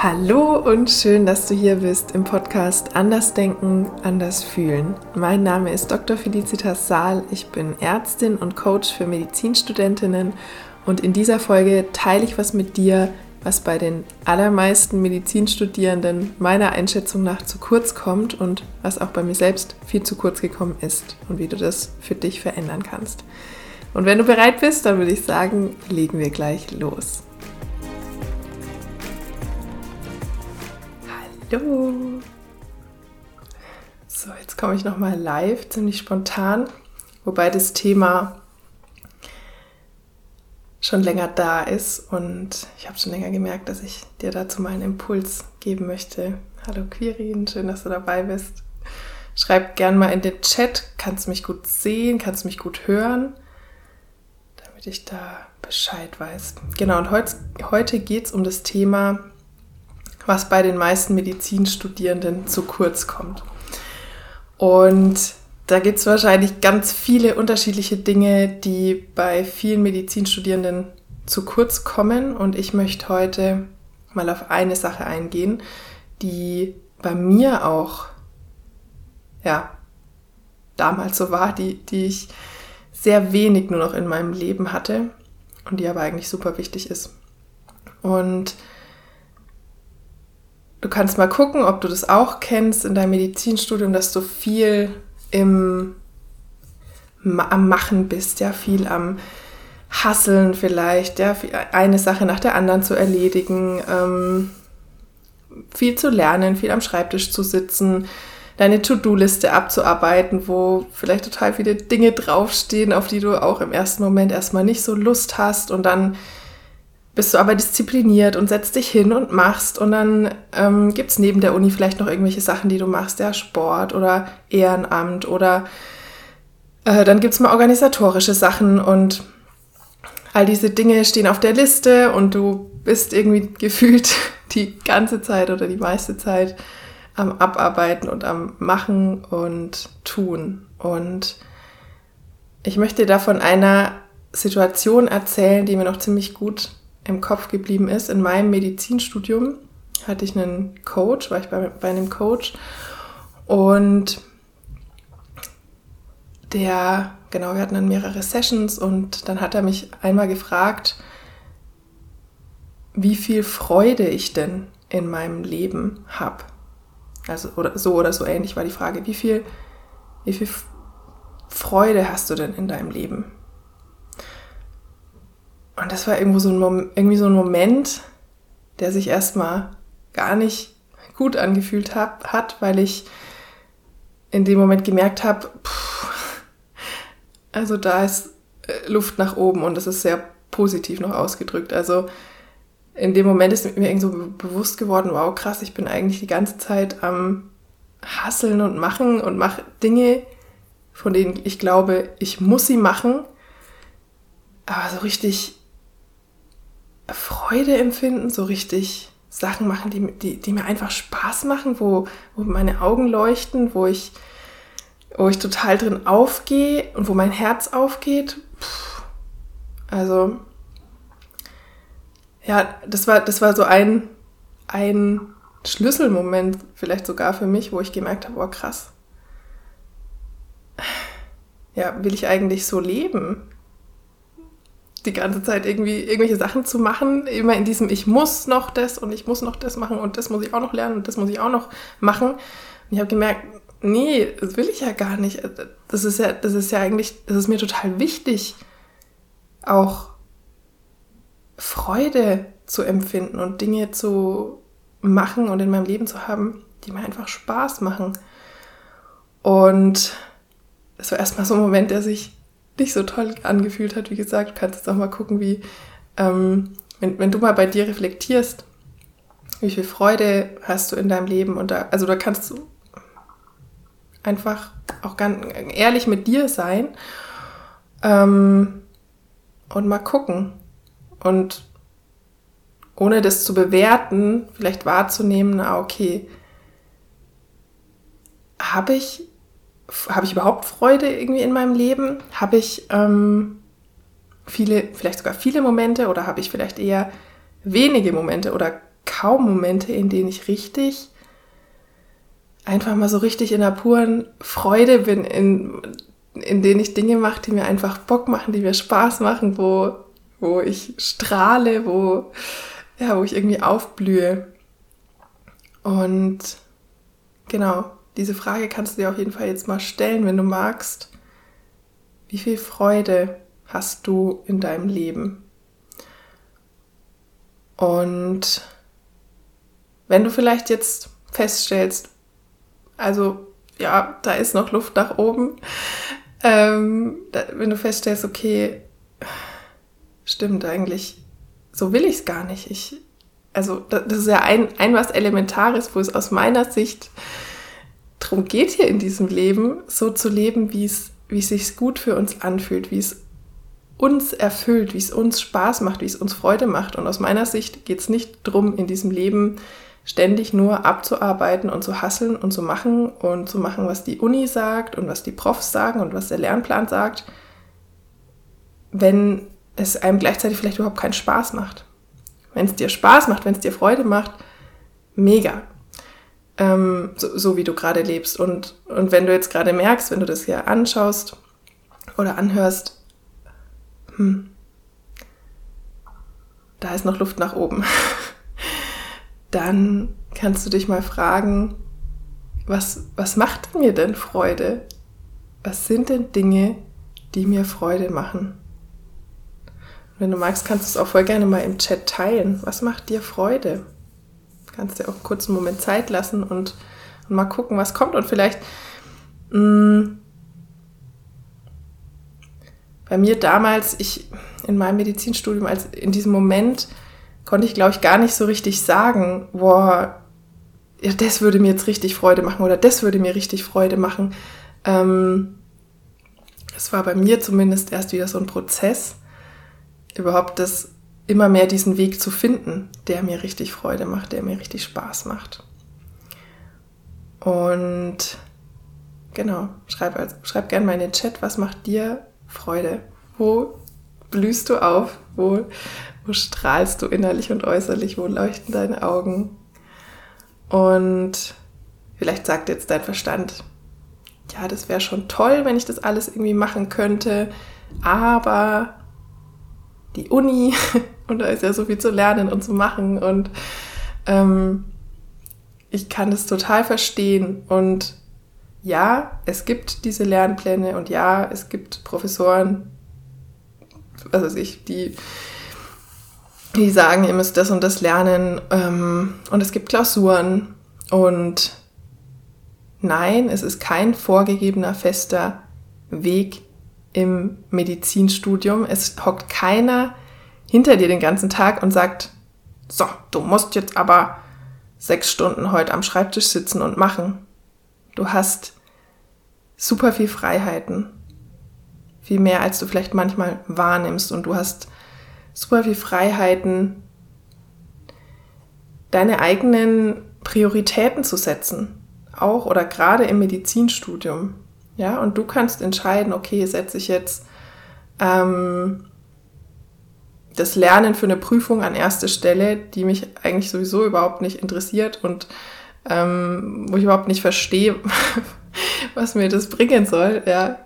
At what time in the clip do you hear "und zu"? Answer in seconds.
361.68-362.00, 362.36-362.62, 363.10-363.58, 462.50-462.72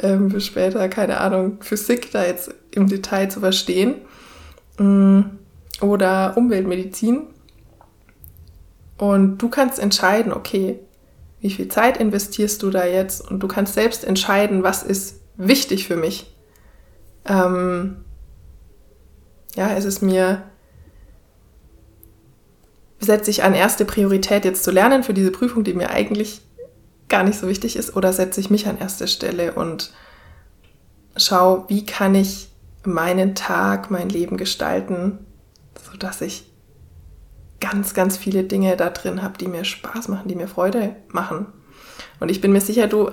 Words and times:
ähm, 0.00 0.38
später, 0.40 0.88
keine 0.88 1.20
Ahnung, 1.20 1.58
Physik 1.60 2.10
da 2.12 2.24
jetzt 2.24 2.54
im 2.70 2.88
Detail 2.88 3.30
zu 3.30 3.40
verstehen 3.40 3.96
mm, 4.78 5.20
oder 5.80 6.36
Umweltmedizin. 6.36 7.22
Und 8.96 9.38
du 9.38 9.48
kannst 9.48 9.78
entscheiden, 9.78 10.32
okay, 10.32 10.78
wie 11.40 11.50
viel 11.50 11.68
Zeit 11.68 11.96
investierst 11.96 12.62
du 12.62 12.70
da 12.70 12.84
jetzt? 12.84 13.28
Und 13.28 13.40
du 13.40 13.48
kannst 13.48 13.74
selbst 13.74 14.04
entscheiden, 14.04 14.62
was 14.62 14.82
ist 14.82 15.20
wichtig 15.36 15.86
für 15.86 15.96
mich. 15.96 16.34
Ähm, 17.26 18.04
ja, 19.56 19.68
ist 19.68 19.84
es 19.84 20.02
mir 20.02 20.42
setze 23.00 23.30
ich 23.30 23.42
an 23.42 23.54
erste 23.54 23.84
Priorität 23.84 24.44
jetzt 24.44 24.62
zu 24.62 24.70
lernen 24.70 25.02
für 25.02 25.14
diese 25.14 25.30
Prüfung, 25.30 25.64
die 25.64 25.72
mir 25.72 25.90
eigentlich 25.90 26.42
gar 27.08 27.24
nicht 27.24 27.38
so 27.38 27.48
wichtig 27.48 27.76
ist, 27.76 27.96
oder 27.96 28.12
setze 28.12 28.40
ich 28.40 28.50
mich 28.50 28.68
an 28.68 28.78
erste 28.78 29.08
Stelle 29.08 29.52
und 29.52 29.92
schau, 31.16 31.64
wie 31.68 31.84
kann 31.84 32.14
ich 32.14 32.50
meinen 32.84 33.34
Tag, 33.34 33.90
mein 33.90 34.08
Leben 34.08 34.36
gestalten, 34.36 35.18
sodass 35.90 36.20
ich 36.20 36.44
ganz, 37.60 37.94
ganz 37.94 38.16
viele 38.16 38.44
Dinge 38.44 38.76
da 38.76 38.90
drin 38.90 39.22
habe, 39.22 39.36
die 39.38 39.48
mir 39.48 39.64
Spaß 39.64 40.08
machen, 40.08 40.28
die 40.28 40.36
mir 40.36 40.48
Freude 40.48 40.96
machen. 41.08 41.46
Und 42.20 42.30
ich 42.30 42.40
bin 42.40 42.52
mir 42.52 42.60
sicher, 42.60 42.86
du, 42.86 43.10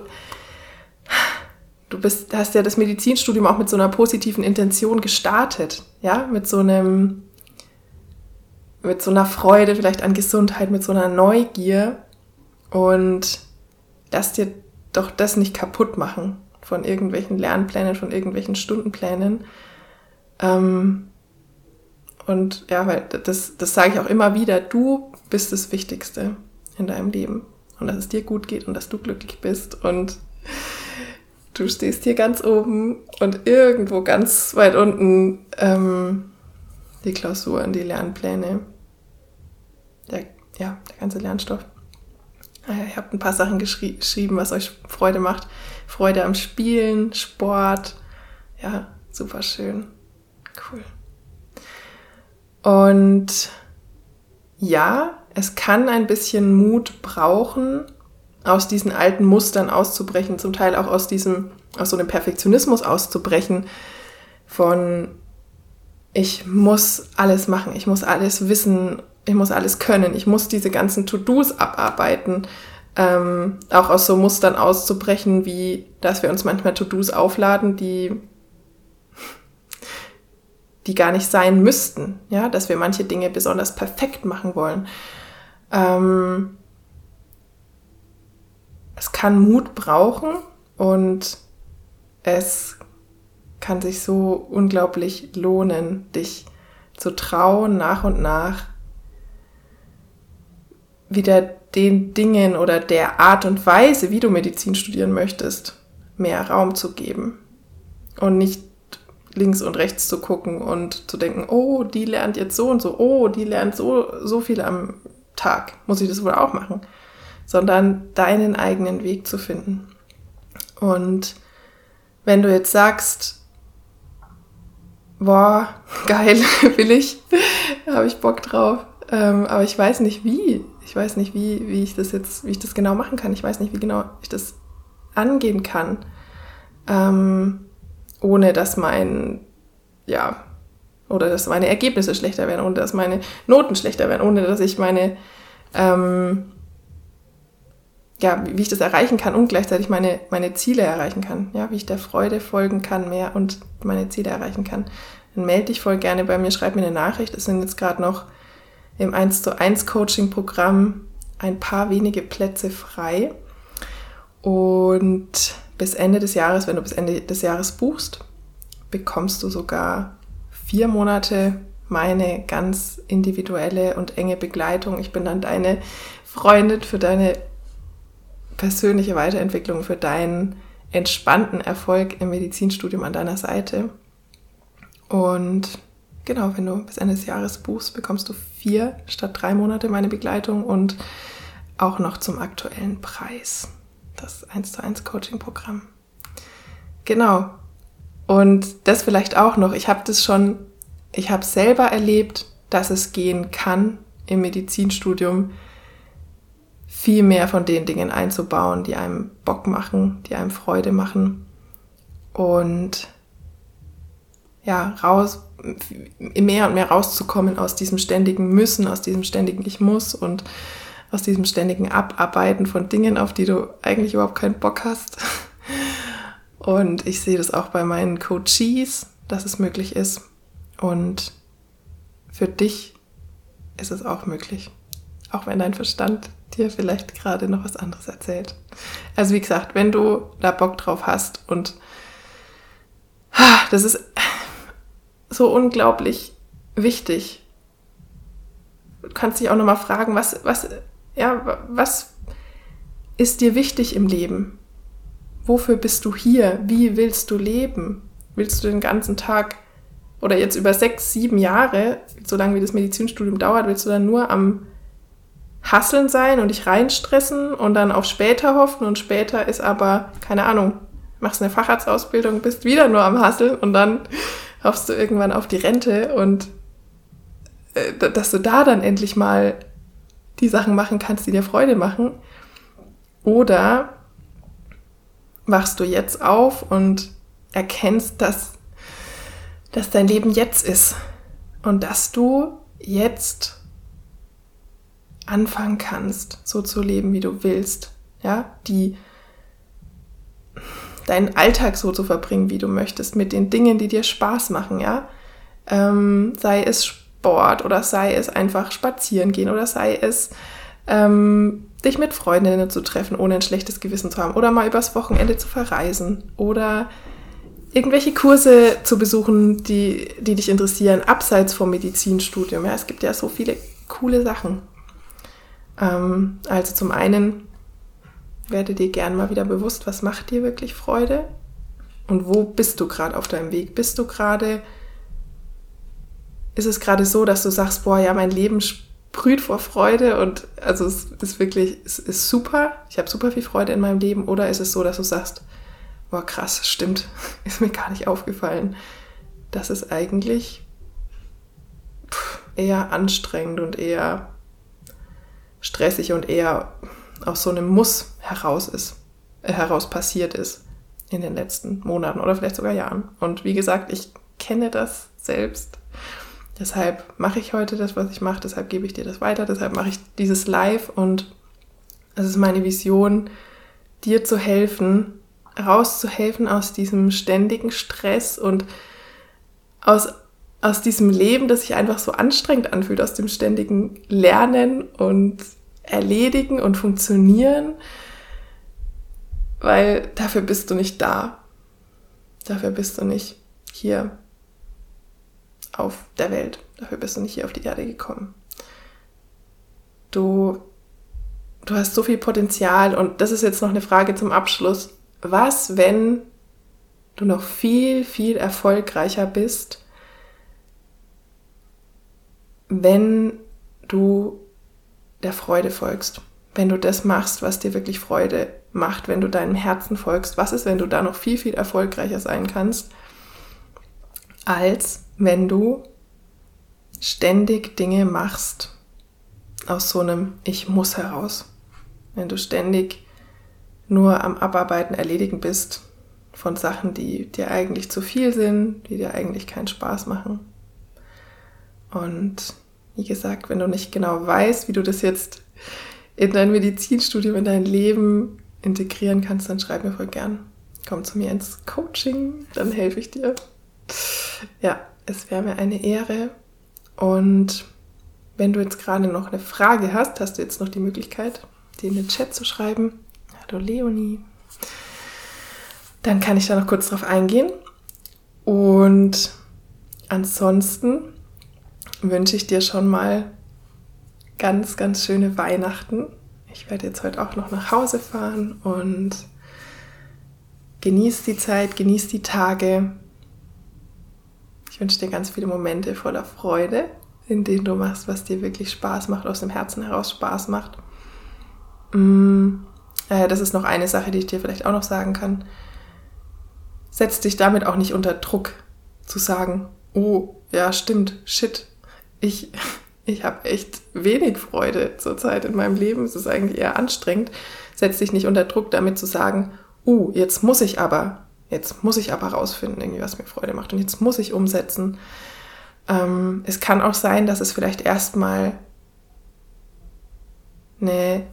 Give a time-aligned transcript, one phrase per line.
[1.90, 6.48] du bist, hast ja das Medizinstudium auch mit so einer positiven Intention gestartet, ja, mit
[6.48, 7.24] so einem
[8.84, 11.98] mit so einer Freude vielleicht an Gesundheit, mit so einer Neugier
[12.70, 13.40] und
[14.12, 14.54] lass dir
[14.94, 19.46] doch das nicht kaputt machen von irgendwelchen Lernplänen, von irgendwelchen Stundenplänen.
[20.40, 21.10] Ähm,
[22.28, 26.36] Und ja, weil das, das sage ich auch immer wieder, du bist das Wichtigste
[26.78, 27.46] in deinem Leben.
[27.80, 29.84] Und dass es dir gut geht und dass du glücklich bist.
[29.84, 30.18] Und
[31.58, 36.32] du stehst hier ganz oben und irgendwo ganz weit unten ähm,
[37.04, 38.60] die Klausuren, die Lernpläne,
[40.12, 40.26] der,
[40.58, 41.66] ja, der ganze Lernstoff.
[42.68, 45.48] Ah ihr habt ein paar Sachen geschri geschrieben, was euch Freude macht.
[45.88, 47.96] Freude am Spielen, Sport.
[48.62, 49.88] Ja, super schön.
[50.72, 50.84] Cool.
[52.62, 53.50] Und
[54.58, 57.86] ja, es kann ein bisschen Mut brauchen,
[58.48, 63.66] aus diesen alten Mustern auszubrechen, zum Teil auch aus diesem, aus so einem Perfektionismus auszubrechen,
[64.46, 65.10] von
[66.14, 70.70] ich muss alles machen, ich muss alles wissen, ich muss alles können, ich muss diese
[70.70, 72.48] ganzen To-Dos abarbeiten,
[72.96, 78.20] ähm, auch aus so Mustern auszubrechen, wie dass wir uns manchmal To-Dos aufladen, die
[80.88, 84.88] die gar nicht sein müssten, ja, dass wir manche Dinge besonders perfekt machen wollen.
[85.72, 86.58] Ähm,
[88.98, 90.38] es kann Mut brauchen
[90.76, 91.38] und
[92.24, 92.78] es
[93.60, 96.46] kann sich so unglaublich lohnen, dich
[96.96, 98.66] zu trauen, nach und nach
[101.10, 105.78] wieder den Dingen oder der Art und Weise, wie du Medizin studieren möchtest,
[106.18, 107.40] mehr Raum zu geben.
[108.20, 108.64] Und nicht
[109.36, 112.98] links und rechts zu gucken und zu denken, oh, die lernt jetzt so und so,
[112.98, 114.96] oh, die lernt so, so viel am
[115.36, 116.82] Tag, muss ich das wohl auch machen,
[117.48, 119.88] sondern deinen eigenen Weg zu finden.
[120.80, 121.36] Und
[122.26, 123.42] wenn du jetzt sagst,
[125.18, 125.70] boah,
[126.06, 126.38] geil,
[126.76, 127.20] will ich,
[127.88, 131.82] habe ich Bock drauf, ähm, aber ich weiß nicht wie, ich weiß nicht wie, wie
[131.82, 134.30] ich das jetzt, wie ich das genau machen kann, ich weiß nicht, wie genau ich
[134.30, 134.56] das
[135.16, 136.00] angehen kann.
[136.88, 137.66] Ähm,
[138.20, 139.42] ohne dass mein,
[140.06, 140.44] ja,
[141.08, 144.78] oder dass meine Ergebnisse schlechter werden, ohne dass meine Noten schlechter werden, ohne dass ich
[144.78, 145.16] meine,
[145.74, 146.52] ähm,
[148.20, 151.76] ja, wie ich das erreichen kann und gleichzeitig meine, meine Ziele erreichen kann, ja, wie
[151.76, 154.86] ich der Freude folgen kann mehr und meine Ziele erreichen kann.
[155.36, 157.36] Dann melde dich voll gerne bei mir, schreib mir eine Nachricht.
[157.36, 158.26] Es sind jetzt gerade noch
[158.98, 161.02] im 1 zu 1 Coaching Programm
[161.38, 163.32] ein paar wenige Plätze frei.
[164.42, 168.26] Und bis Ende des Jahres, wenn du bis Ende des Jahres buchst,
[168.90, 170.18] bekommst du sogar
[170.50, 175.00] vier Monate meine ganz individuelle und enge Begleitung.
[175.00, 175.78] Ich bin dann deine
[176.26, 177.34] Freundin für deine
[178.58, 180.56] persönliche Weiterentwicklung, für deinen
[180.92, 183.90] entspannten Erfolg im Medizinstudium an deiner Seite.
[185.10, 185.80] Und
[186.26, 190.08] genau, wenn du bis Ende des Jahres buchst, bekommst du vier statt drei Monate meine
[190.08, 190.98] Begleitung und
[191.78, 193.70] auch noch zum aktuellen Preis
[194.16, 195.84] das 1 zu 1 Coaching-Programm.
[197.06, 197.52] Genau.
[198.26, 199.74] Und das vielleicht auch noch.
[199.74, 200.58] Ich habe das schon,
[201.14, 205.52] ich habe selber erlebt, dass es gehen kann im Medizinstudium,
[207.00, 211.46] viel mehr von den Dingen einzubauen, die einem Bock machen, die einem Freude machen.
[212.34, 213.08] Und
[214.64, 215.44] ja, raus,
[216.18, 220.44] mehr und mehr rauszukommen aus diesem ständigen Müssen, aus diesem ständigen Ich muss und
[221.12, 225.18] aus diesem ständigen Abarbeiten von Dingen, auf die du eigentlich überhaupt keinen Bock hast.
[226.58, 230.22] Und ich sehe das auch bei meinen Coaches, dass es möglich ist.
[230.82, 231.32] Und
[232.30, 232.96] für dich
[233.80, 234.72] ist es auch möglich.
[235.32, 238.56] Auch wenn dein Verstand dir vielleicht gerade noch was anderes erzählt.
[239.16, 241.76] Also wie gesagt, wenn du da Bock drauf hast und
[243.72, 244.00] das ist
[245.30, 246.34] so unglaublich
[246.76, 247.44] wichtig.
[249.02, 250.70] Du kannst dich auch nochmal fragen, was, was
[251.16, 252.14] ja, was
[253.18, 254.60] ist dir wichtig im Leben?
[255.44, 256.60] Wofür bist du hier?
[256.66, 258.10] Wie willst du leben?
[258.36, 259.58] Willst du den ganzen Tag
[260.22, 264.06] oder jetzt über sechs, sieben Jahre, so lange wie das Medizinstudium dauert, willst du dann
[264.06, 264.68] nur am
[265.72, 270.46] Hasseln sein und dich reinstressen und dann auf später hoffen und später ist aber, keine
[270.46, 270.74] Ahnung,
[271.20, 274.02] machst eine Facharztausbildung, bist wieder nur am Hasseln und dann
[274.64, 276.48] hoffst du irgendwann auf die Rente und
[277.74, 279.56] äh, dass du da dann endlich mal
[280.40, 282.12] die Sachen machen kannst, die dir Freude machen.
[283.24, 283.94] Oder
[285.46, 287.12] wachst du jetzt auf und
[287.52, 288.54] erkennst, dass,
[289.72, 290.96] dass dein Leben jetzt ist
[291.64, 293.60] und dass du jetzt
[295.28, 297.92] anfangen kannst, so zu leben, wie du willst.
[298.24, 298.98] Ja, die
[301.06, 304.80] deinen Alltag so zu verbringen, wie du möchtest, mit den Dingen, die dir Spaß machen,
[304.80, 305.08] ja.
[305.68, 310.30] Ähm, sei es Sport oder sei es einfach spazieren gehen oder sei es
[310.88, 314.96] ähm, dich mit Freundinnen zu treffen, ohne ein schlechtes Gewissen zu haben oder mal übers
[314.96, 316.90] Wochenende zu verreisen oder
[317.74, 322.66] irgendwelche Kurse zu besuchen, die, die dich interessieren, abseits vom Medizinstudium.
[322.66, 323.58] Ja, es gibt ja so viele
[323.88, 324.62] coole Sachen.
[325.80, 327.48] Ähm, also zum einen
[328.50, 331.28] werde dir gern mal wieder bewusst, was macht dir wirklich Freude
[332.08, 333.76] und wo bist du gerade auf deinem Weg?
[333.76, 334.62] Bist du gerade,
[336.56, 340.48] ist es gerade so, dass du sagst, boah, ja, mein Leben sprüht vor Freude und
[340.62, 344.26] also es ist wirklich, es ist super, ich habe super viel Freude in meinem Leben
[344.26, 345.42] oder ist es so, dass du sagst,
[346.10, 347.08] boah, krass, stimmt,
[347.44, 348.76] ist mir gar nicht aufgefallen.
[349.52, 350.66] Das ist eigentlich
[352.56, 354.30] eher anstrengend und eher
[355.62, 356.74] stressig und eher
[357.26, 358.96] aus so einem Muss heraus ist,
[359.42, 360.64] äh, heraus passiert ist
[361.10, 363.10] in den letzten Monaten oder vielleicht sogar Jahren.
[363.20, 365.80] Und wie gesagt, ich kenne das selbst.
[366.60, 369.76] Deshalb mache ich heute das, was ich mache, deshalb gebe ich dir das weiter, deshalb
[369.76, 371.34] mache ich dieses Live und
[372.16, 373.30] es ist meine Vision,
[374.04, 375.20] dir zu helfen,
[375.60, 378.66] rauszuhelfen aus diesem ständigen Stress und
[379.82, 380.10] aus,
[380.62, 385.38] aus diesem Leben, das sich einfach so anstrengend anfühlt, aus dem ständigen Lernen und
[385.84, 387.76] Erledigen und Funktionieren,
[389.60, 391.40] weil dafür bist du nicht da.
[392.46, 393.38] Dafür bist du nicht
[393.72, 394.18] hier
[395.74, 396.60] auf der Welt.
[396.78, 398.34] Dafür bist du nicht hier auf die Erde gekommen.
[400.12, 400.62] Du,
[401.66, 404.90] du hast so viel Potenzial und das ist jetzt noch eine Frage zum Abschluss
[405.22, 406.22] was, wenn
[407.16, 409.84] du noch viel, viel erfolgreicher bist,
[412.70, 413.34] wenn
[413.88, 414.40] du
[415.24, 416.22] der Freude folgst,
[416.56, 420.38] wenn du das machst, was dir wirklich Freude macht, wenn du deinem Herzen folgst.
[420.38, 422.92] Was ist, wenn du da noch viel, viel erfolgreicher sein kannst,
[424.46, 425.84] als wenn du
[427.00, 428.76] ständig Dinge machst
[429.68, 431.52] aus so einem Ich muss heraus.
[432.16, 433.06] Wenn du ständig
[433.88, 435.84] nur am Abarbeiten, Erledigen bist
[436.34, 440.40] von Sachen, die dir eigentlich zu viel sind, die dir eigentlich keinen Spaß machen.
[441.92, 442.54] Und
[442.96, 445.42] wie gesagt, wenn du nicht genau weißt, wie du das jetzt
[446.16, 450.40] in dein Medizinstudium, in dein Leben integrieren kannst, dann schreib mir voll gern.
[450.88, 453.36] Komm zu mir ins Coaching, dann helfe ich dir.
[454.62, 456.32] Ja, es wäre mir eine Ehre.
[456.96, 457.66] Und
[458.38, 461.42] wenn du jetzt gerade noch eine Frage hast, hast du jetzt noch die Möglichkeit,
[461.82, 463.00] die in den Chat zu schreiben.
[463.48, 464.20] Hallo Leonie.
[466.04, 467.52] Dann kann ich da noch kurz drauf eingehen.
[468.46, 469.32] Und
[470.08, 471.14] ansonsten
[472.02, 473.32] wünsche ich dir schon mal
[474.38, 476.08] ganz, ganz schöne Weihnachten.
[476.54, 479.16] Ich werde jetzt heute auch noch nach Hause fahren und
[480.82, 482.92] genieß die Zeit, genieß die Tage.
[484.70, 486.86] Ich wünsche dir ganz viele Momente voller Freude,
[487.28, 490.78] in denen du machst, was dir wirklich Spaß macht, aus dem Herzen heraus Spaß macht.
[491.94, 492.60] Mm.
[493.10, 495.46] Äh, das ist noch eine Sache, die ich dir vielleicht auch noch sagen kann.
[496.90, 498.54] Setz dich damit auch nicht unter Druck
[499.06, 501.68] zu sagen, oh, ja, stimmt, shit,
[502.20, 502.52] ich,
[503.06, 506.04] ich habe echt wenig Freude zurzeit in meinem Leben.
[506.04, 507.32] Es ist eigentlich eher anstrengend.
[507.76, 509.52] Setz dich nicht unter Druck damit zu sagen,
[509.86, 513.74] uh, jetzt muss ich aber, jetzt muss ich aber rausfinden, irgendwie, was mir Freude macht
[513.74, 514.98] und jetzt muss ich umsetzen.
[515.88, 518.54] Ähm, es kann auch sein, dass es vielleicht erstmal
[520.82, 521.26] eine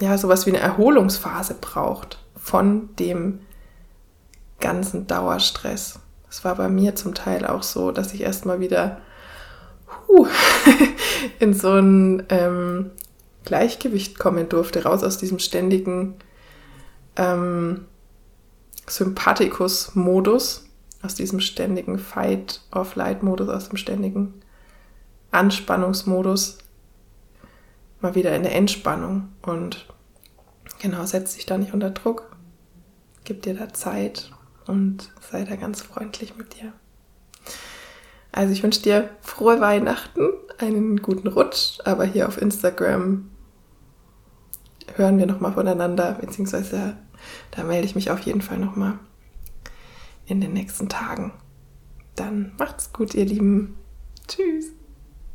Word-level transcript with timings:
ja, 0.00 0.18
sowas 0.18 0.46
wie 0.46 0.50
eine 0.50 0.60
Erholungsphase 0.60 1.54
braucht 1.60 2.18
von 2.36 2.94
dem 2.96 3.40
ganzen 4.60 5.06
Dauerstress. 5.06 6.00
Es 6.28 6.44
war 6.44 6.54
bei 6.56 6.68
mir 6.68 6.94
zum 6.94 7.14
Teil 7.14 7.46
auch 7.46 7.62
so, 7.62 7.90
dass 7.90 8.12
ich 8.12 8.20
erstmal 8.20 8.60
wieder 8.60 8.98
huh, 10.10 10.26
in 11.38 11.54
so 11.54 11.72
ein 11.72 12.24
ähm, 12.28 12.90
Gleichgewicht 13.44 14.18
kommen 14.18 14.48
durfte, 14.48 14.82
raus 14.82 15.02
aus 15.02 15.18
diesem 15.18 15.38
ständigen 15.38 16.14
ähm, 17.16 17.86
Sympathikus-Modus, 18.86 20.66
aus 21.02 21.14
diesem 21.14 21.40
ständigen 21.40 21.98
Fight-of-Light-Modus, 21.98 23.48
aus 23.48 23.68
dem 23.68 23.76
ständigen 23.76 24.34
Anspannungsmodus 25.30 26.58
mal 28.00 28.14
wieder 28.14 28.34
in 28.34 28.42
der 28.42 28.54
Entspannung 28.54 29.28
und 29.42 29.86
genau, 30.80 31.04
setz 31.04 31.34
dich 31.34 31.46
da 31.46 31.58
nicht 31.58 31.72
unter 31.72 31.90
Druck, 31.90 32.36
gib 33.24 33.42
dir 33.42 33.54
da 33.54 33.72
Zeit 33.72 34.30
und 34.66 35.10
sei 35.30 35.44
da 35.44 35.56
ganz 35.56 35.82
freundlich 35.82 36.36
mit 36.36 36.60
dir. 36.60 36.72
Also 38.32 38.52
ich 38.52 38.62
wünsche 38.62 38.82
dir 38.82 39.10
frohe 39.20 39.60
Weihnachten, 39.60 40.28
einen 40.58 41.02
guten 41.02 41.28
Rutsch, 41.28 41.78
aber 41.84 42.04
hier 42.04 42.28
auf 42.28 42.40
Instagram 42.40 43.30
hören 44.94 45.18
wir 45.18 45.26
nochmal 45.26 45.52
voneinander, 45.52 46.18
beziehungsweise 46.20 46.96
da 47.50 47.64
melde 47.64 47.86
ich 47.86 47.94
mich 47.94 48.10
auf 48.10 48.20
jeden 48.20 48.42
Fall 48.42 48.58
nochmal 48.58 48.98
in 50.26 50.40
den 50.40 50.52
nächsten 50.52 50.88
Tagen. 50.88 51.32
Dann 52.14 52.52
macht's 52.58 52.92
gut, 52.92 53.14
ihr 53.14 53.24
Lieben. 53.24 53.76
Tschüss. 54.28 54.66